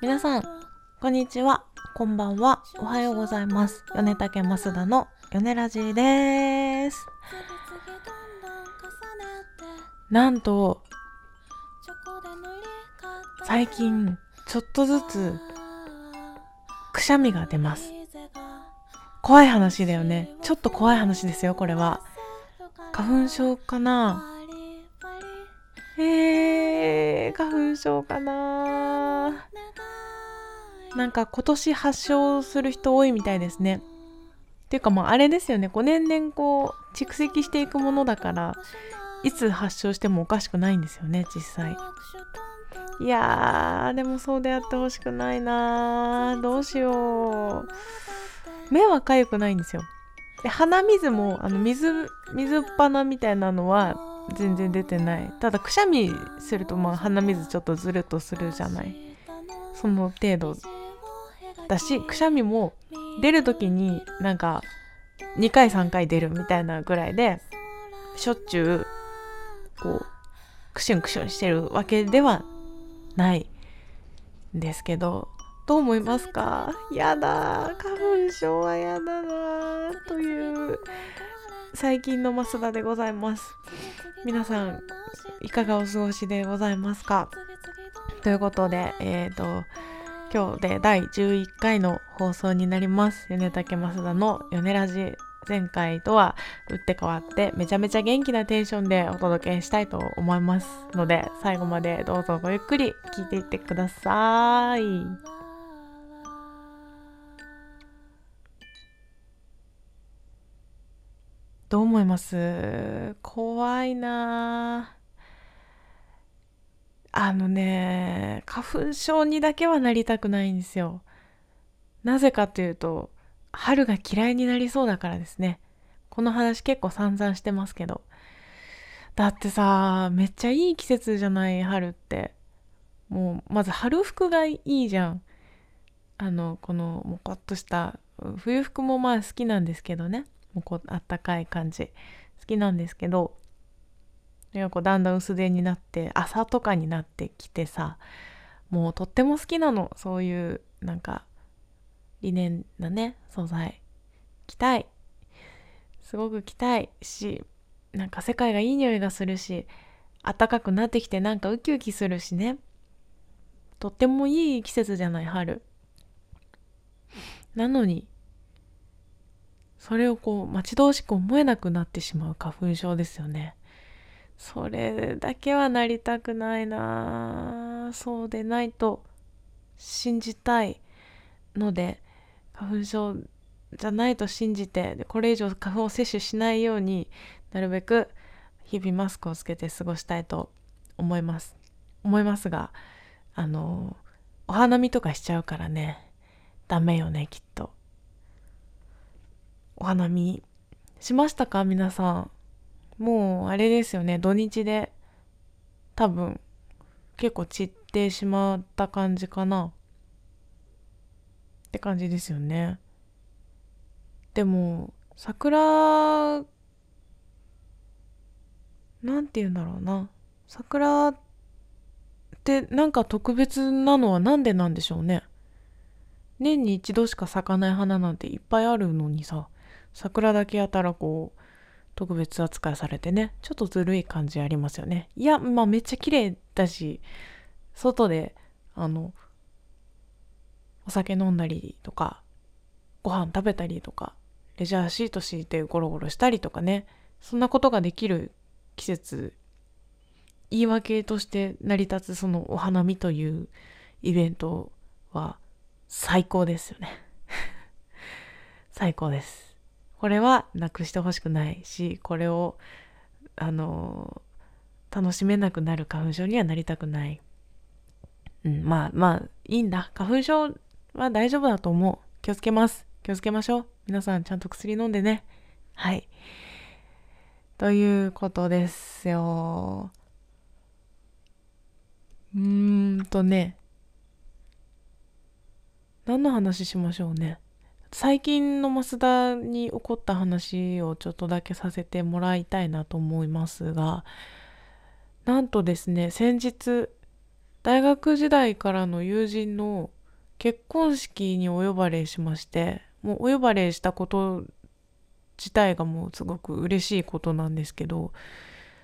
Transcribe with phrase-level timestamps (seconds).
[0.00, 0.42] 皆さん
[1.00, 1.64] こんにちは。
[1.94, 2.62] こんばんは。
[2.78, 3.84] おはようございます。
[3.94, 7.06] 米竹増田の米ラジです。
[10.10, 10.82] なんと
[13.44, 15.34] 最近ちょっとずつ
[16.92, 17.92] くしゃみが出ます。
[19.22, 20.30] 怖い話だよね。
[20.42, 22.00] ちょっと怖い話ですよこれは。
[22.92, 24.24] 花粉症かな。
[25.98, 26.43] えー、
[27.32, 29.46] 花粉症かな
[30.96, 33.82] なんか今年発症する人多いみたいですね。
[34.68, 38.56] ていうかまああれですよねこう年々こう蓄積していくものだから
[39.22, 41.76] いつ発症してもおかしくないんですよね実際。
[43.00, 47.68] いやーでもそうであってほしくないなどうしよう。
[48.72, 49.82] 目は痒くないんですよ。
[50.42, 53.96] で鼻水もあの水水っ鼻みたいなのは
[54.34, 55.32] 全然出てない。
[55.40, 58.94] ただくしゃみするとまあ鼻水ちょっとずるっとするじゃない。
[59.74, 60.56] その程度
[61.68, 62.72] だしくしゃみも
[63.20, 64.62] 出る時になんか
[65.36, 67.40] 2回3回出るみたいなぐらいで
[68.16, 68.86] しょっちゅう
[69.82, 70.06] こう
[70.72, 72.44] クシュンクシュンしてるわけでは
[73.16, 73.46] ない
[74.56, 75.28] んですけど
[75.66, 76.72] どう思いますか？
[76.92, 80.78] やだ花粉症はやだなという
[81.74, 83.56] 最近の増田でございます。
[84.24, 84.80] 皆さん
[85.40, 87.28] いかがお過ごしでございますか？
[88.22, 89.64] ということでえっ、ー、と
[90.32, 93.26] 今日で第11回の放送になります。
[93.28, 95.16] 米竹増田の米ラジ
[95.48, 96.36] 前回とは
[96.70, 105.43] 打って変わってめちゃめちゃ元気なテンションでお届けしたいと思いますので最後までどうぞごゆっくり聞いていってください。
[111.68, 113.16] どう思います？
[113.22, 114.96] 怖いな。
[117.10, 121.02] あのね花粉症にだけはなりたくないんですよ。
[122.02, 123.10] なぜかというと
[123.52, 125.60] 春が嫌いになりそうだからですね。
[126.10, 128.02] この話結構散々してますけど。
[129.16, 132.34] だってさめっちゃいい季節じゃない春って。
[133.08, 135.22] もうまず春服がいいじゃん。
[136.18, 137.98] あのこのもこっとした
[138.36, 140.26] 冬服もまあ好きなんですけどね。
[140.54, 141.86] もこうあったかい感じ。
[142.40, 143.36] 好きなんですけど
[144.70, 147.98] こうだんだん薄手になって朝とかになってきてさ
[148.70, 149.90] もうとっても好きなの。
[149.96, 151.24] そういうなんか
[152.22, 153.80] 理念なね素材。
[154.46, 154.86] 着たい。
[156.02, 157.42] すごく着たいし
[157.92, 159.66] なんか世界がいい匂いがするし
[160.22, 162.58] 暖かくなってきてなんかウキウキするしね。
[163.78, 165.62] とってもいい季節じゃない春。
[167.54, 168.06] なのに
[169.86, 173.54] それをこう待ち遠しく思えなくなってしまう花粉症ですよね。
[174.38, 177.90] それだけはなりたくないな。
[177.92, 179.04] そうでないと
[179.76, 180.80] 信じたい
[181.54, 182.02] ので
[182.54, 183.16] 花粉症
[183.78, 187.06] じゃないと信じてこれ以上花粉を摂取しないように
[187.52, 188.08] なるべく
[188.62, 190.50] 日々マスクをつけて過ごしたいと
[190.96, 191.54] 思います。
[192.02, 192.72] 思いますが
[193.34, 193.98] あの
[194.48, 196.10] お花見とかしちゃうからね。
[196.68, 197.73] ダメよねきっと。
[199.76, 200.42] お花見
[201.00, 202.30] しましたか皆さん？
[203.02, 204.92] もうあれですよね、土日で
[205.96, 206.40] 多分
[207.16, 209.72] 結構散ってしまった感じかな。
[211.68, 212.78] って感じですよね。
[214.32, 216.42] でも、桜、
[219.02, 220.08] なんて言うんだろうな。
[220.46, 221.16] 桜っ
[222.44, 225.24] てなんか特別なのはなんでなんでしょうね。
[226.38, 229.48] 年に一度しか咲かない花なんていっぱいあるのにさ。
[229.94, 231.40] 桜だけやたらこう
[231.94, 235.08] 特別扱いされてねちょっとずるい感じありますよね。
[235.16, 237.00] いやまあめっちゃ綺麗だし
[237.74, 238.34] 外で
[238.74, 239.14] あの
[240.86, 242.22] お酒飲んだりとか
[243.02, 244.14] ご飯食べたりとか
[244.58, 246.86] レジャーシート敷いてゴロゴロしたりとかね
[247.20, 248.32] そんなことができる
[248.76, 249.32] 季節
[250.50, 253.48] 言い訳として成り立つそのお花見という
[254.02, 254.70] イベント
[255.12, 255.38] は
[255.88, 256.88] 最高ですよね。
[258.72, 259.53] 最高です。
[260.04, 262.58] これはなくしてほしくないしこれを
[263.36, 264.20] あの
[264.90, 267.22] 楽しめなくなる花粉症にはなりたくない、
[268.44, 269.90] うん、まあまあいいんだ。
[269.94, 270.54] 花粉症
[270.92, 271.98] は大丈夫だと思う。
[272.20, 272.84] 気をつけます。
[273.02, 273.66] 気をつけましょう。
[273.86, 275.24] 皆さんちゃんと薬飲んでね。
[275.74, 276.06] はい。
[277.56, 279.90] ということですよ。
[282.36, 283.56] うーんとね。
[286.04, 287.38] 何の話しましょうね。
[287.94, 294.04] 最近の増田に起こった話をちょっとだけさせてもらいたいなと思いますが
[295.26, 296.88] なんとですね先日
[297.62, 299.90] 大学時代からの友人の
[300.38, 304.42] 結婚式にお呼ばれしましてもうお呼ばれしたこと
[305.38, 308.12] 自体がもうすごく嬉しいことなんですけど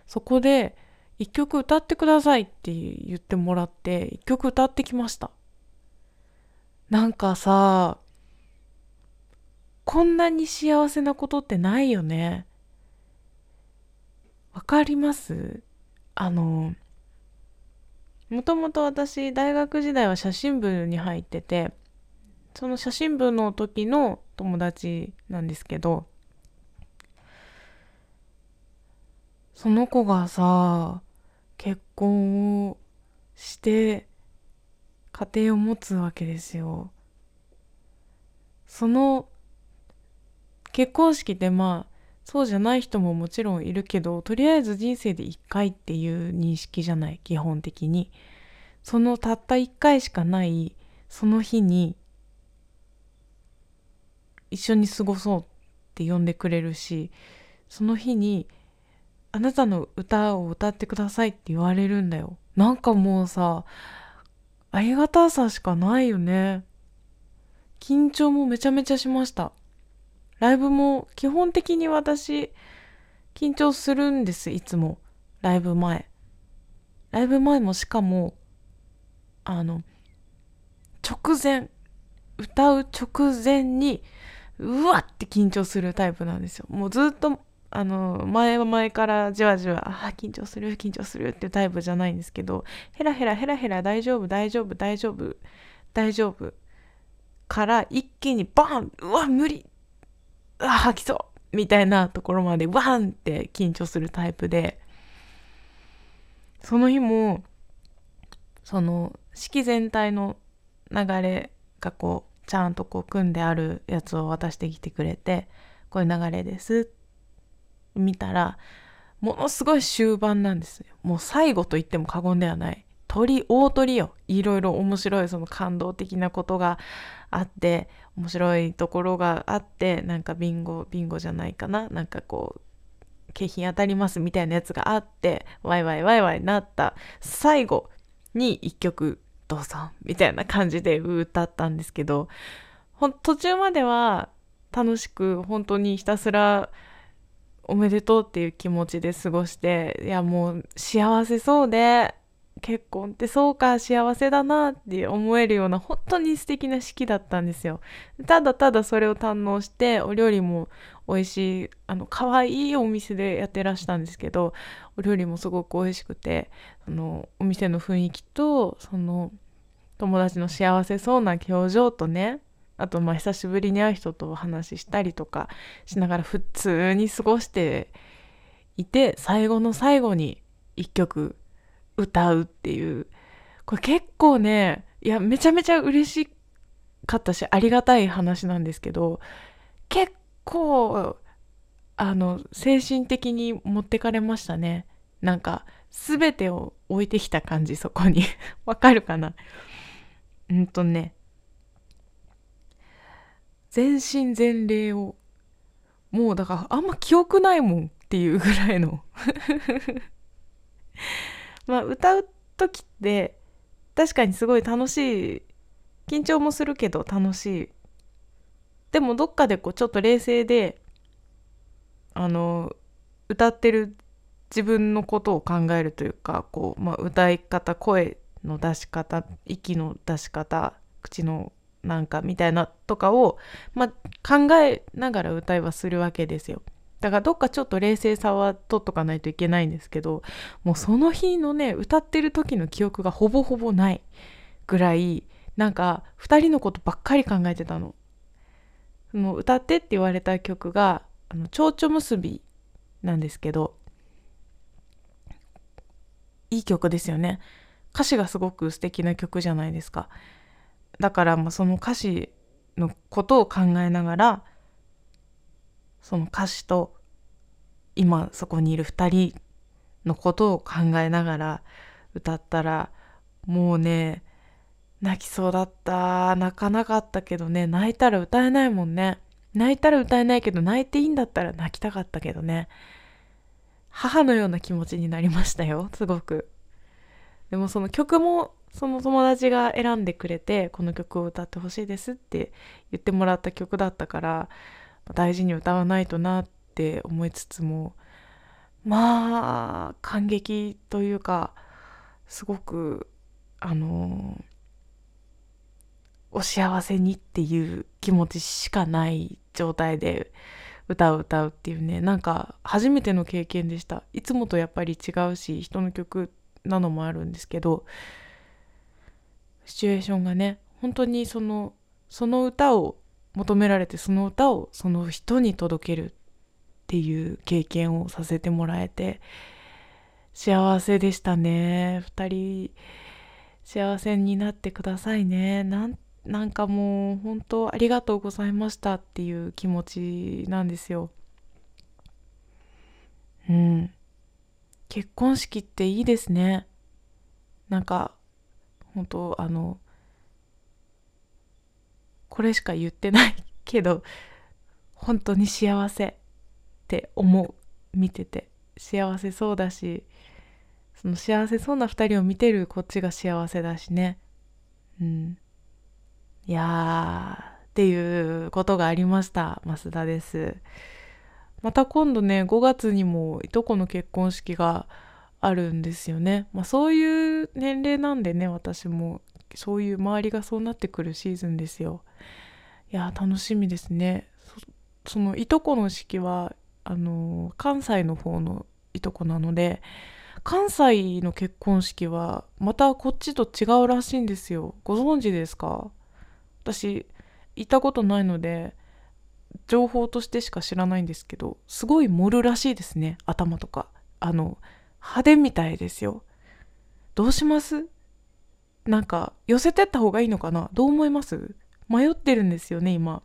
[0.06, 0.76] そこで
[1.18, 5.32] 一曲歌ってくださいって言ってもらって一曲歌ってきました。
[6.90, 7.98] なんかさ
[9.90, 12.46] こんなに幸せなことってないよね。
[14.52, 15.64] わかります？
[16.14, 16.76] あの
[18.28, 21.72] もともと私大学時代は写真部に入ってて
[22.54, 26.06] その写真部の時の友達なんですけど
[29.54, 31.02] その子がさ
[31.58, 32.76] 結婚を
[33.34, 34.06] して
[35.10, 36.92] 家庭を持つわけですよ。
[38.68, 39.26] その
[40.72, 41.90] 結婚式ってまあ
[42.24, 48.10] そうじゃない人ももちろんいるけどとりあえず人生で1回っていう認識じゃない基本的に。
[48.82, 50.74] そのたった1回しかない
[51.08, 51.96] その日に
[54.50, 55.44] 一緒に過ごそうっ
[55.94, 57.10] て呼んでくれるし
[57.68, 58.48] その日に
[59.32, 62.36] あなたの歌を歌ってくださいって言われるんだよ。
[62.56, 63.64] なんかもうさ
[64.72, 66.64] ありがたさしかないよね。
[67.78, 69.52] 緊張もめちゃめちゃしました。
[70.40, 72.50] ライブも基本的に私
[73.34, 74.98] 緊張するんですいつも。
[75.40, 76.06] ライブ前。
[77.12, 78.34] ライブ前もしかも
[79.44, 79.82] あの
[81.08, 81.70] 直前。
[82.38, 84.02] 歌う直前に
[84.58, 86.66] うわって緊張するタイプなんですよ。
[86.70, 87.38] もうずっと
[87.70, 95.36] あの前々からじわじわあ緊張する緊張するっていうタイプじゃないんですけどヘラヘラヘラヘラ大丈夫大丈夫大丈夫
[95.94, 96.52] 大丈夫
[97.46, 99.69] から一気にバーンうわ無理
[100.60, 101.56] あ吐きそう。
[101.56, 104.80] みたいなところまでワンって緊張するタイプで。
[106.62, 107.42] その日も
[108.64, 110.36] その式全体の
[110.90, 115.48] 流れがこうちゃんとこう組んであるやつを渡してきてくれて
[115.88, 116.90] こういう流れです。
[117.94, 118.58] 見たら
[119.20, 120.86] ものすごい終盤なんですよ。
[121.02, 122.84] もう最後と言っても過言ではない。
[123.08, 124.14] 鳥大鳥よ。
[124.28, 126.78] いろいろ面白いその感動的なことが
[127.30, 127.88] あって
[128.20, 131.88] 面白いところがあってなんかビンゴビンゴじゃないかな。
[131.88, 132.60] なんかこ
[133.28, 136.94] う景品当たりますみたいなやつがあってワイワイワイワイなった。
[137.20, 137.88] 最後
[138.34, 142.28] に一曲どうぞみたいな感じで歌ったんですけど
[143.22, 144.28] 途中までは
[144.70, 146.70] 楽しく本当にひたすら
[147.64, 152.14] おめでとうっていう気持ちで過ごしていやもう幸せそうで
[152.60, 157.80] 結婚ってそうか幸せだなって思えるような本当に素敵な式だったんですよ。
[158.26, 160.68] ただただそれを堪能してお料理も
[161.08, 164.52] 美味しいあの可愛いお店でやってらしたんですけど
[164.96, 166.50] お料理もすごく美味しくて
[166.86, 169.32] あのお店の雰囲気とその
[169.98, 172.40] 友達の幸せそうな表情とね
[172.76, 175.48] あとまあ久しぶりに会う人とお話ししたりとか
[175.84, 177.90] しながら普通に過ごして
[178.76, 180.42] いて最後の最後に
[180.76, 181.36] 一曲
[182.00, 183.06] 歌うっていう。
[183.66, 186.28] これ結構ねいやめちゃめちゃ嬉し
[187.06, 189.20] かったしありがたい話なんですけど
[189.88, 190.12] 結
[190.44, 191.16] 構
[191.96, 194.86] あの精神的に持ってかれましたね。
[195.20, 198.24] なんか全てを置いてきた感じそこに。
[198.64, 199.34] わかるかな？
[200.48, 201.14] うんとね。
[203.70, 205.14] 全身全霊を
[206.10, 209.04] もうだからあんま記憶ないもんっていうぐらいの。
[211.70, 213.36] まあ歌う時って
[213.94, 215.42] 確かにすごい楽しい
[216.06, 217.68] 緊張もするけど楽しい
[218.92, 220.80] でもどっかでこうちょっと冷静で
[222.14, 222.74] あの
[223.28, 223.96] 歌ってる
[224.50, 233.38] 自分のことを考えるというかこう、まあ、歌い方声の出し方息の出し方口のなんかみたいなとかを、
[233.74, 236.62] まあ、考えながら歌いはするわけですよ。
[237.00, 240.22] だからどっかちょっと冷静さは取っとかないといけないんですけど
[240.64, 244.02] もうその日のね歌ってる時の記憶がほぼほぼない
[244.66, 245.24] ぐらい
[245.56, 247.94] なんか2人のことばっかり考えてたの。
[249.10, 252.42] その歌ってって言われた曲が「あの蝶々結び」
[253.02, 253.74] なんですけど
[256.50, 257.40] いい曲ですよね。
[257.92, 260.08] 歌詞がすごく素敵な曲じゃないですか。
[261.00, 262.30] だからまあその歌詞
[262.76, 264.44] のことを考えながら
[266.02, 266.94] その歌詞と
[267.96, 269.40] 今そこにいる2人
[270.04, 271.62] のことを考えながら
[272.14, 272.90] 歌ったら
[273.46, 274.22] もうね
[275.00, 276.36] 泣きそうだった。
[276.36, 277.66] 泣かなかったけどね。
[277.66, 279.18] 泣いたら歌えないもんね。
[279.54, 282.68] 泣いたら歌えないけど泣いていいんだったら泣きたかったけどね。
[283.88, 285.88] 母のような気持ちになりましたよ。
[285.94, 286.48] すごく。
[287.50, 292.52] でもその曲もその友達が選んでくれてこの曲を歌ってほしいですって
[292.92, 294.48] 言ってもらった曲だったから
[295.14, 297.94] 大事に歌わないとなって思いつつも
[298.84, 301.52] まあ感激というか
[302.26, 303.08] すごく
[303.58, 304.42] あの
[306.30, 310.32] お幸せにっていう気持ちしかない状態で
[310.88, 314.02] 歌う歌うっていうねなんか初めての経験でした。
[314.12, 316.32] いつもとやっぱり違うし人の曲
[316.64, 317.84] なのもあるんですけど
[319.64, 321.74] シチュエーションがね本当にその
[322.08, 322.96] その歌を
[323.40, 326.12] 求められてその歌をその人に届けるっ
[326.88, 329.22] ていう経験をさせてもらえて
[330.34, 332.04] 幸せでしたね。
[332.16, 332.70] 2人
[333.64, 335.64] 幸せになってくださいね。
[335.64, 339.82] なんなんかもう本当ありがとうございましたっていう気持
[340.44, 341.10] ちなんですよ。
[343.48, 343.90] うん。
[344.90, 346.66] 結婚式っていいですね。
[347.70, 348.12] なんか
[348.94, 349.78] 本当あの
[352.30, 354.02] これしか言ってないけど
[354.94, 356.14] 本当に幸せっ
[356.88, 357.54] て思う
[357.92, 358.50] 見てて。
[358.80, 360.04] 幸せそうだし
[360.94, 364.18] その幸せそうな2人を見てるこっちが幸せだしね。
[365.00, 365.38] うん。
[366.46, 370.56] いやーっていうことがありました増田です。
[371.62, 374.86] また今度ね5月にもいとこの結婚式が
[375.40, 376.48] あるんですよね。
[376.52, 379.20] まあ、そういう年齢なんでね私も
[379.54, 382.02] そういう周りがそうなってくるシーズンですよ。
[382.92, 384.28] いや楽しみですね。
[385.06, 386.54] そのいとこの式は
[386.84, 389.82] あの関西の方のいとこなので
[390.42, 394.74] 関西の結婚式はまたこっちと違うらしいんですよ。
[394.84, 395.90] ご存知ですか？
[396.62, 397.06] 私
[397.56, 398.74] 行ったことないので
[399.66, 403.88] 情報としてしか知らないんですけどすごい盛るらしいですね頭とか
[404.20, 404.58] あの
[405.00, 406.22] 派手みたいですよ
[407.14, 407.86] どうします？
[408.90, 410.68] なんか寄せてった方がいいのかな？
[410.72, 411.54] どう思います？
[411.88, 413.22] 迷ってるんですよね今、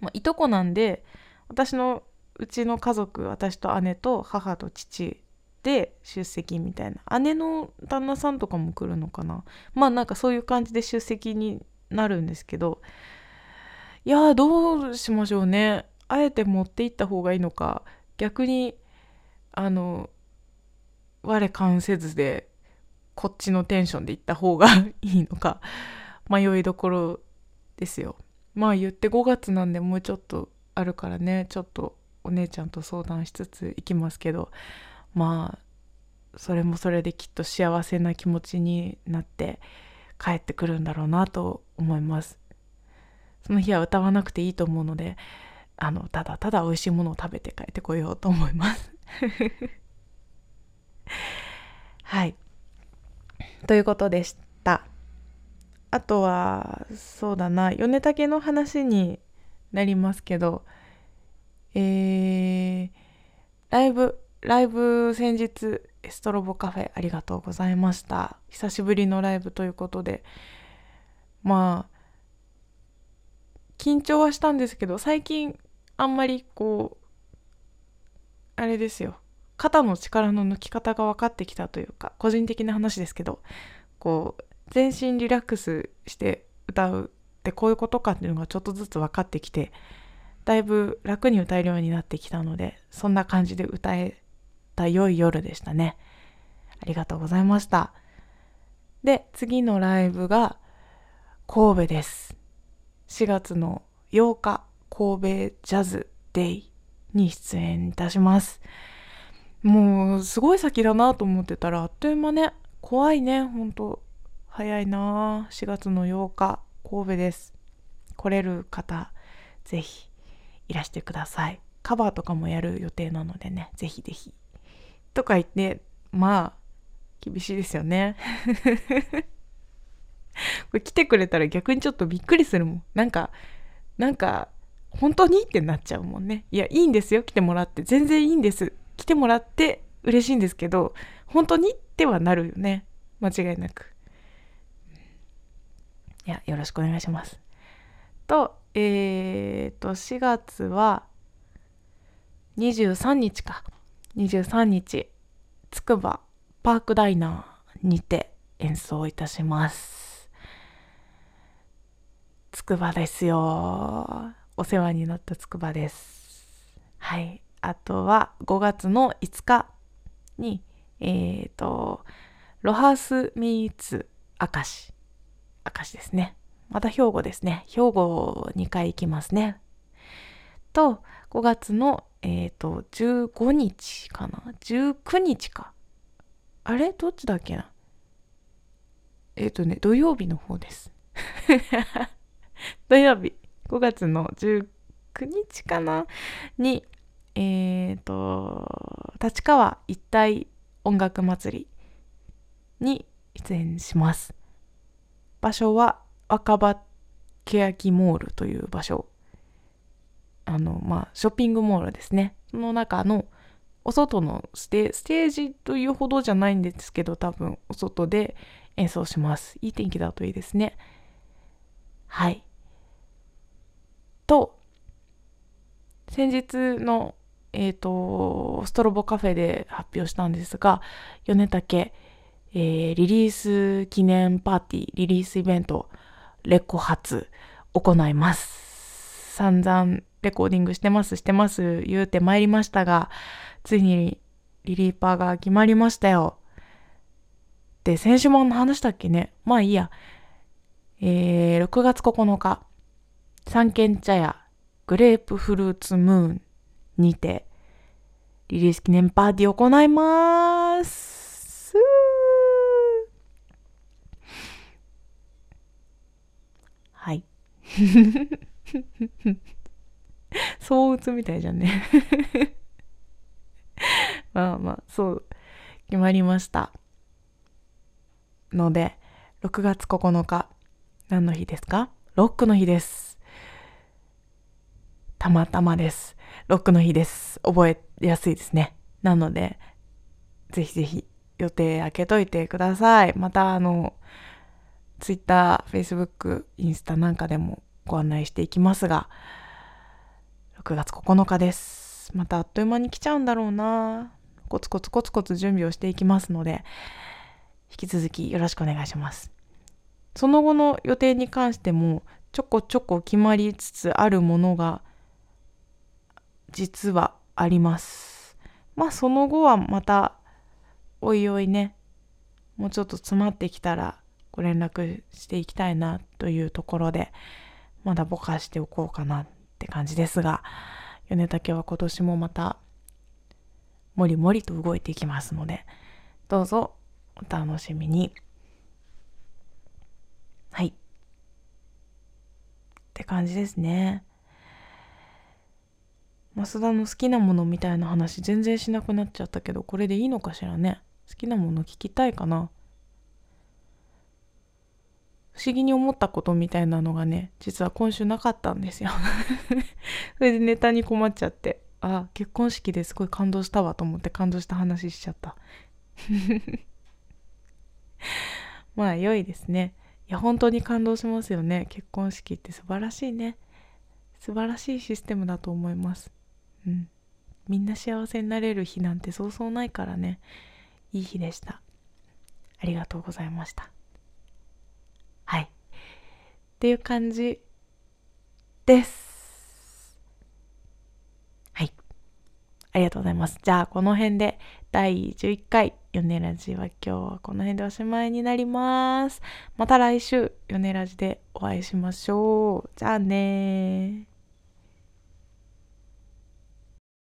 [0.00, 1.04] まあ、いとこなんで
[1.48, 2.02] 私の
[2.38, 5.22] うちの家族私と姉と母と父
[5.62, 7.18] で出席みたいな。
[7.18, 9.42] 姉の旦那さんとかも来るのかな？
[9.74, 12.82] まあなんかそういう感じで出席になるんですけど。
[14.04, 15.86] いやどうしましょうね。
[16.08, 17.82] あえて持って行った方がいいのか。
[18.18, 18.74] 逆に
[19.52, 20.10] あの
[21.22, 22.49] 我関せずで
[23.20, 24.66] こっちのテンションで行った方が
[25.02, 25.60] いいのか
[26.30, 27.20] 迷いどころ
[27.76, 28.16] ですよ。
[28.54, 31.44] まあ言って5月なんでもうちょっとあるからね。
[31.50, 34.50] ちょっとお姉ちゃんと相談しつつ行きますけど。
[35.12, 39.60] まあそれもそれできっと幸せな気持ちになって
[40.18, 42.38] 帰ってくるんだろうなと思います。
[43.46, 45.18] その日は歌わなくていいと思うので
[45.76, 48.90] あのただただ美味しいものを食べて帰ってこようと思います
[52.04, 52.34] はい
[53.70, 54.34] ということでし
[54.64, 54.84] た。
[55.92, 59.20] あとはそうだな米竹の話に
[59.70, 60.64] なりますけど
[61.74, 62.90] えー、
[63.70, 68.38] ライブライブ先日ストロボカフェありがとうございました。
[68.48, 70.24] 久しぶりのライブということで
[71.44, 71.98] まあ
[73.78, 75.56] 緊張はしたんですけど最近
[75.96, 77.06] あんまりこう
[78.56, 79.19] あれですよ。
[79.60, 83.42] 肩の力の抜き方が分かってきたというか個人的な話ですけど
[83.98, 89.70] こう全身リラックスして歌うってこういうことかっていうのがちょっとずつ分かってきて
[90.46, 94.22] だいぶ楽に歌えるようになってきたのでそんな感じで歌え
[94.76, 95.98] た良い夜でしたね。
[96.82, 97.92] ありがとうございました。
[99.04, 100.56] で次のライブが
[101.46, 102.34] 神戸です。
[103.08, 106.72] 4月の8日神戸ジャズデイ
[107.12, 108.62] に出演いたします。
[109.62, 112.52] もうすごい先だなと思ってたらあっという間ね。
[112.80, 113.42] 怖いね。
[113.42, 114.02] ほんと。
[114.48, 115.48] 早いな。
[115.50, 116.60] 4月の8日。
[116.82, 117.52] 神戸です。
[118.16, 119.12] 来れる方
[119.64, 120.10] ぜひ
[120.68, 121.60] いらしてください。
[121.82, 123.70] カバーとかもやる予定なのでね。
[123.76, 124.34] ぜひぜひ。
[125.14, 126.60] とか言ってまあ
[127.20, 128.16] 厳しいですよね。
[130.70, 132.82] これ来てくれたら逆にちょっとびっくりするもん。
[132.94, 133.30] なんか
[133.98, 134.48] なんか
[134.90, 136.46] 本当にってなっちゃうもんね。
[136.50, 137.22] いやいいんですよ。
[137.22, 137.82] 来てもらって。
[137.82, 138.72] 全然いいんです。
[139.00, 140.92] 来てもらって嬉しいんですけど
[141.24, 142.84] 本当にってはなるよね。
[143.20, 143.94] 間違いなく。
[146.26, 147.40] いやよろしくお願いします。
[148.26, 151.04] とえー、と4月は
[152.58, 153.64] 23日か。
[154.16, 155.08] 23日
[155.70, 156.20] つくば
[156.62, 160.30] パークダイナーにて演奏いたします。
[162.52, 164.34] つくばですよ。
[164.58, 166.76] お世話になったつくばです。
[166.98, 167.40] はい。
[167.60, 169.66] あとは5月の5日
[170.38, 170.62] に、
[171.00, 172.04] えっ、ー、と、
[172.62, 174.08] ロハスミーツ
[174.40, 174.92] 明石。
[175.64, 176.36] 明石ですね。
[176.68, 177.64] また兵庫ですね。
[177.66, 179.60] 兵庫2回行きますね。
[180.72, 185.72] と、5月の、えっ、ー、と、15日かな ?19 日か。
[186.64, 186.92] あれ？
[186.92, 187.70] どっちだっけな？
[189.36, 190.92] えっ、ー、とね、土曜日の方です。
[192.88, 193.34] 土曜日、
[193.68, 194.66] 5月の19
[195.24, 196.06] 日かな？
[196.58, 196.84] に、
[197.40, 200.46] えっ、ー、と、立川一体
[200.84, 201.66] 音楽祭り
[202.86, 204.34] に出演します。
[205.40, 206.78] 場所は若葉
[207.46, 209.06] 欅モールという場所。
[210.44, 212.34] あの、まあ、ショッピングモールですね。
[212.50, 213.24] その中の
[213.84, 218.36] お外のステステージというほどじゃないんですけど、多分お外で
[218.76, 219.56] 演奏します。
[219.62, 220.76] いい天気だといいですね。
[222.06, 222.44] はい。
[224.26, 224.58] と、
[226.10, 227.14] 先日の、
[227.52, 230.80] えっ、ー、と、ストロボカフェで発表したんですが、
[231.26, 231.92] 米竹、
[232.52, 235.88] えー、リリース記念パーティー、リリースイベント、
[236.42, 237.28] レコ発
[237.72, 239.34] 行います。
[239.36, 243.10] 散々レコーディングしてます、してます、言うてまいりましたが、
[243.64, 244.18] ついに
[244.64, 246.38] リリーパーが決まりましたよ。
[247.84, 249.32] で、先週も話したっけね？
[249.44, 249.90] まあいいや。
[251.00, 252.62] えー、6月9日、
[253.48, 254.36] 三軒茶屋
[254.86, 256.42] グレープフルーツムーン
[257.00, 257.46] にて、
[258.48, 261.74] リリース記念パーティーを行います。
[266.92, 267.24] はい。
[270.60, 271.82] そう打つみたいじゃんね
[274.32, 275.24] まあまあ、そう、
[275.88, 276.72] 決まりました。
[278.52, 278.96] ので、
[279.42, 280.48] 6月9日、
[281.08, 281.90] 何の日ですか？
[282.14, 283.18] ロックの日です。
[285.18, 286.16] たまたまです。
[286.48, 287.40] ロックの日です。
[287.44, 288.74] 覚えやすいですね。
[289.02, 289.58] なので、
[290.50, 291.04] ぜひぜひ
[291.38, 293.12] 予定開けといてください。
[293.16, 293.94] また、あの、
[294.98, 299.08] Twitter、Facebook、インスタなんかでもご案内していきますが、
[300.62, 302.12] 6月9日です。
[302.14, 304.12] またあっという間に来ちゃうんだろうな。
[304.48, 306.64] コツコツコツコツ準備をしていきますので、
[307.70, 309.32] 引き続きよろしくお願いします。
[310.16, 314.82] その後の予定に関しても、ちょこちょこ決まりつつあるものが、
[316.52, 318.36] 実はあります。
[318.76, 320.14] まあその後はまた、
[321.00, 321.74] おいおいね、
[322.56, 323.98] もうちょっと詰まってきたら
[324.32, 327.12] ご連絡していきたいなというところで、
[327.84, 329.26] まだぼかしておこうかなっ
[329.58, 330.42] て感じですが、
[331.08, 332.56] 米竹は今年もまた
[333.94, 335.64] もりもりと動いていきますので、
[336.28, 336.74] どうぞ
[337.16, 338.14] お楽しみに。
[340.52, 340.68] はい。
[340.68, 340.72] っ
[342.94, 344.04] て感じですね。
[346.36, 350.80] 増田の好きなものみたいな話全然しなくなっちゃったけど、これでいいのかしらね。
[351.08, 352.50] 好きなもの聞きたいかな。
[355.32, 358.90] 不思議に思ったことみたいなのがね、実は今週なかったんですよ
[360.18, 361.60] それでネタに困っちゃって。
[361.80, 365.36] あ結婚式ですごい感動したわと思って感動した話しちゃった
[368.76, 369.74] まあ良いですね
[370.08, 373.36] いや本当に感動しますよね結婚式って素晴らしいね
[374.18, 376.10] 素晴らしいシステムだと思います
[376.66, 376.88] うん。
[377.48, 380.20] みんな幸せになれる日なんてそうそうないからね。
[380.92, 381.60] いい日でした。
[382.60, 383.70] ありがとうございました。
[385.24, 385.42] はい。
[385.42, 385.46] っ
[386.58, 387.40] ていう感じ
[388.66, 389.98] です。
[391.52, 391.72] はい。
[392.72, 393.38] ありがとうございます。
[393.42, 394.38] じゃあ、この辺で
[394.70, 399.22] 第11回、ヨネラジは今日はこの辺でおしまいになります。
[399.56, 402.70] また来週、ヨネラジでお会いしましょう。
[402.76, 404.09] じゃあね